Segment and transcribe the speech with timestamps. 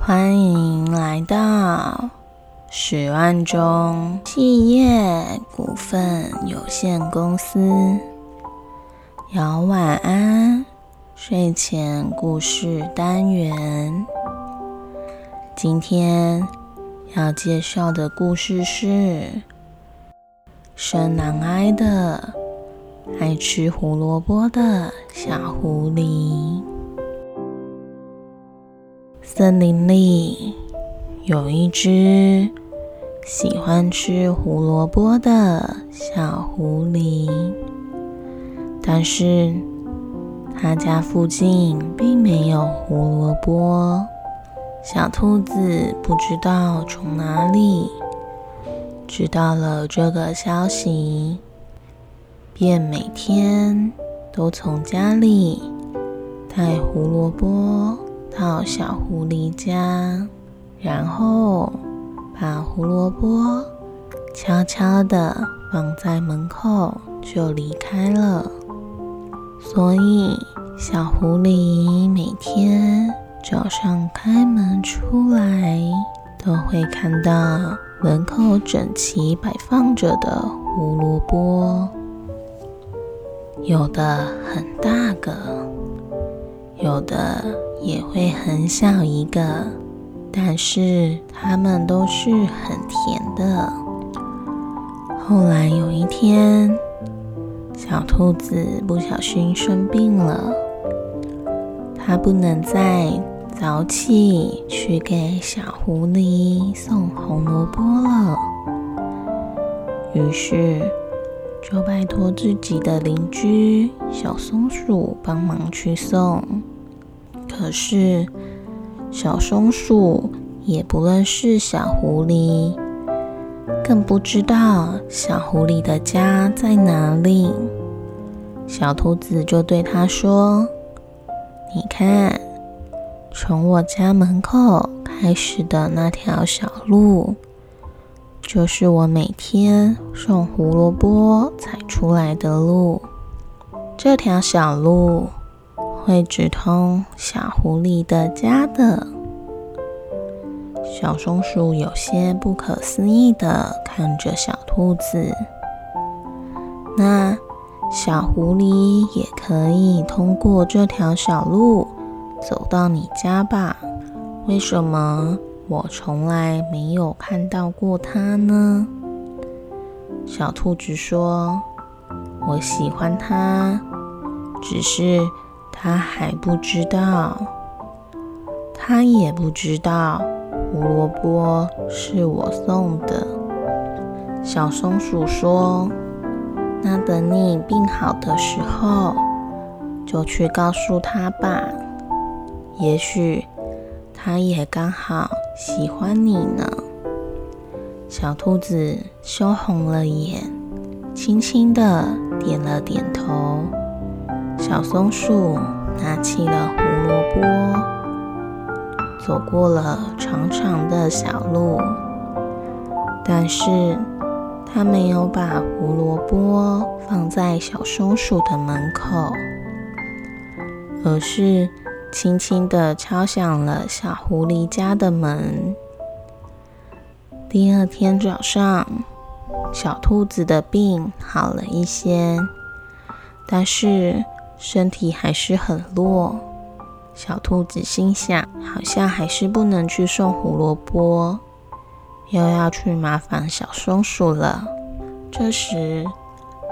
[0.00, 2.10] 欢迎来到
[2.68, 7.60] 十万中企业股份有限公司。
[9.34, 10.66] 摇晚安
[11.14, 14.04] 睡前故事单元。
[15.54, 16.44] 今天
[17.14, 19.28] 要介绍的故事是
[20.74, 22.34] 生男哀的
[23.20, 26.69] 爱吃胡萝卜的小狐狸。
[29.22, 30.54] 森林里
[31.24, 32.48] 有一只
[33.26, 37.30] 喜欢吃胡萝卜的小狐狸，
[38.82, 39.54] 但是
[40.60, 44.04] 他家附近并没有胡萝卜。
[44.82, 47.88] 小兔子不知道从哪里
[49.06, 51.38] 知道了这个消息，
[52.54, 53.92] 便每天
[54.32, 55.62] 都从家里
[56.56, 58.09] 带胡萝卜。
[58.38, 60.26] 到小狐狸家，
[60.80, 61.72] 然后
[62.40, 63.64] 把胡萝卜
[64.34, 65.36] 悄悄地
[65.72, 68.44] 放在门口，就离开了。
[69.60, 70.36] 所以，
[70.78, 73.12] 小狐狸每天
[73.44, 75.80] 早上开门出来，
[76.42, 81.86] 都会看到门口整齐摆放着的胡萝卜，
[83.62, 85.32] 有的很大个，
[86.82, 87.44] 有的。
[87.82, 89.40] 也会很小一个，
[90.30, 93.72] 但是它们都是很甜的。
[95.18, 96.70] 后来有一天，
[97.74, 100.52] 小兔子不小心生病了，
[101.96, 103.10] 它不能再
[103.58, 108.36] 早起去给小狐狸送红萝卜了，
[110.12, 110.82] 于是
[111.62, 116.44] 就拜托自己的邻居小松鼠帮忙去送。
[117.60, 118.26] 可是，
[119.10, 120.32] 小松鼠
[120.64, 122.74] 也不认识小狐狸，
[123.84, 127.52] 更不知道小狐狸的家在哪里。
[128.66, 130.66] 小兔子就对他说
[131.76, 132.40] ：“你看，
[133.30, 137.34] 从我家门口开始的那条小路，
[138.40, 143.02] 就是我每天送胡萝卜踩出来的路。
[143.98, 145.26] 这条小路。”
[146.04, 149.06] 会直通小狐狸的家的。
[150.84, 155.34] 小松鼠有些不可思议的看着小兔子。
[156.96, 157.36] 那
[157.92, 161.86] 小狐狸也可以通过这条小路
[162.42, 163.76] 走到你家吧？
[164.46, 168.86] 为什么我从来没有看到过它呢？
[170.26, 171.60] 小兔子说
[172.48, 173.80] ：“我喜欢它，
[174.62, 175.20] 只是……”
[175.72, 177.36] 他还不知道，
[178.74, 180.20] 他也不知道
[180.72, 183.26] 胡萝卜是我送的。
[184.42, 185.88] 小松鼠说
[186.82, 189.14] ：“那等你病好的时候，
[190.06, 191.62] 就去告诉他吧。
[192.78, 193.46] 也许
[194.14, 196.66] 他也刚好喜欢你呢。”
[198.08, 200.42] 小兔子羞红了眼，
[201.14, 202.04] 轻轻的
[202.40, 203.62] 点了点头。
[204.60, 205.58] 小松鼠
[206.02, 207.40] 拿起了胡萝卜，
[209.26, 211.80] 走过了长长的小路，
[213.24, 213.98] 但是
[214.66, 219.32] 它没有把胡萝卜放在小松鼠的门口，
[221.06, 221.66] 而是
[222.12, 225.74] 轻轻地敲响了小狐狸家的门。
[227.48, 228.86] 第二天早上，
[229.72, 232.38] 小兔子的病好了一些，
[233.48, 234.22] 但是。
[234.60, 236.38] 身体还是很弱，
[237.14, 241.38] 小兔子心想，好像还是不能去送胡萝卜，
[242.28, 244.62] 又要去麻烦小松鼠了。
[245.30, 246.04] 这时，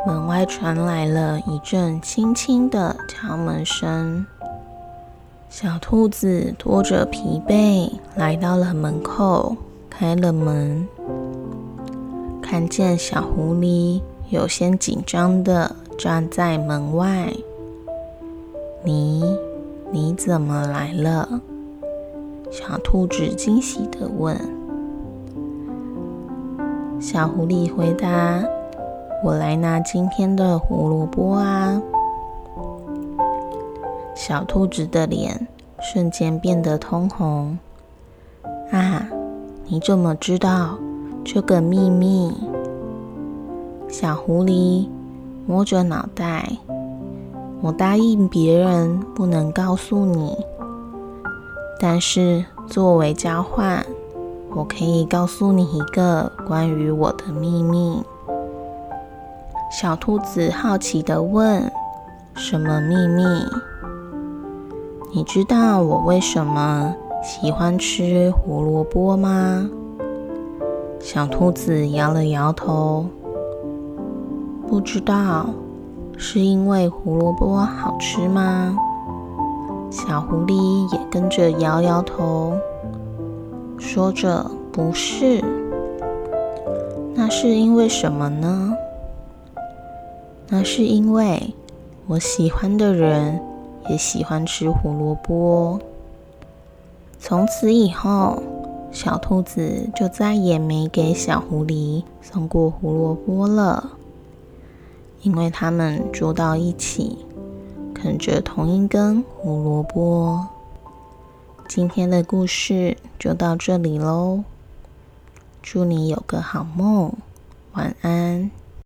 [0.06, 4.26] 门外传来了一阵轻轻的敲门声。
[5.48, 9.56] 小兔子拖着疲惫来到了门口，
[9.88, 10.86] 开了门，
[12.42, 17.32] 看见小狐狸有些紧张的站在门外。
[18.84, 19.22] 你
[19.90, 21.40] 你怎么来了？
[22.50, 24.36] 小兔子惊喜的问。
[27.00, 28.42] 小狐狸回答
[29.24, 31.82] ：“我来拿今天的胡萝卜啊。”
[34.14, 35.46] 小兔子的脸
[35.80, 37.58] 瞬间变得通红。
[38.70, 39.08] 啊，
[39.66, 40.78] 你怎么知道
[41.24, 42.32] 这个秘密？
[43.88, 44.86] 小狐狸
[45.46, 46.50] 摸着脑袋。
[47.60, 50.36] 我答应别人不能告诉你，
[51.80, 53.84] 但是作为交换，
[54.50, 58.02] 我可以告诉你一个关于我的秘密。”
[59.70, 61.70] 小兔子好奇的问
[62.34, 63.22] ：“什么秘密？
[65.12, 69.68] 你知道我为什么喜欢吃胡萝卜吗？”
[71.00, 73.06] 小兔子摇了摇头，
[74.68, 75.46] 不知道。
[76.20, 78.76] 是因为胡萝卜好吃吗？
[79.88, 82.58] 小狐狸也跟着摇摇头，
[83.78, 85.40] 说着不是。
[87.14, 88.74] 那是因为什么呢？
[90.48, 91.54] 那是因为
[92.08, 93.40] 我喜欢的人
[93.88, 95.78] 也喜欢吃胡萝卜。
[97.20, 98.42] 从此以后，
[98.90, 103.92] 小兔子就再也没给小狐狸送过胡萝卜了。
[105.22, 107.18] 因为他们住到一起，
[107.94, 110.46] 啃着同一根胡萝卜。
[111.68, 114.44] 今天的故事就到这里喽，
[115.62, 117.12] 祝你有个好梦，
[117.72, 118.50] 晚安。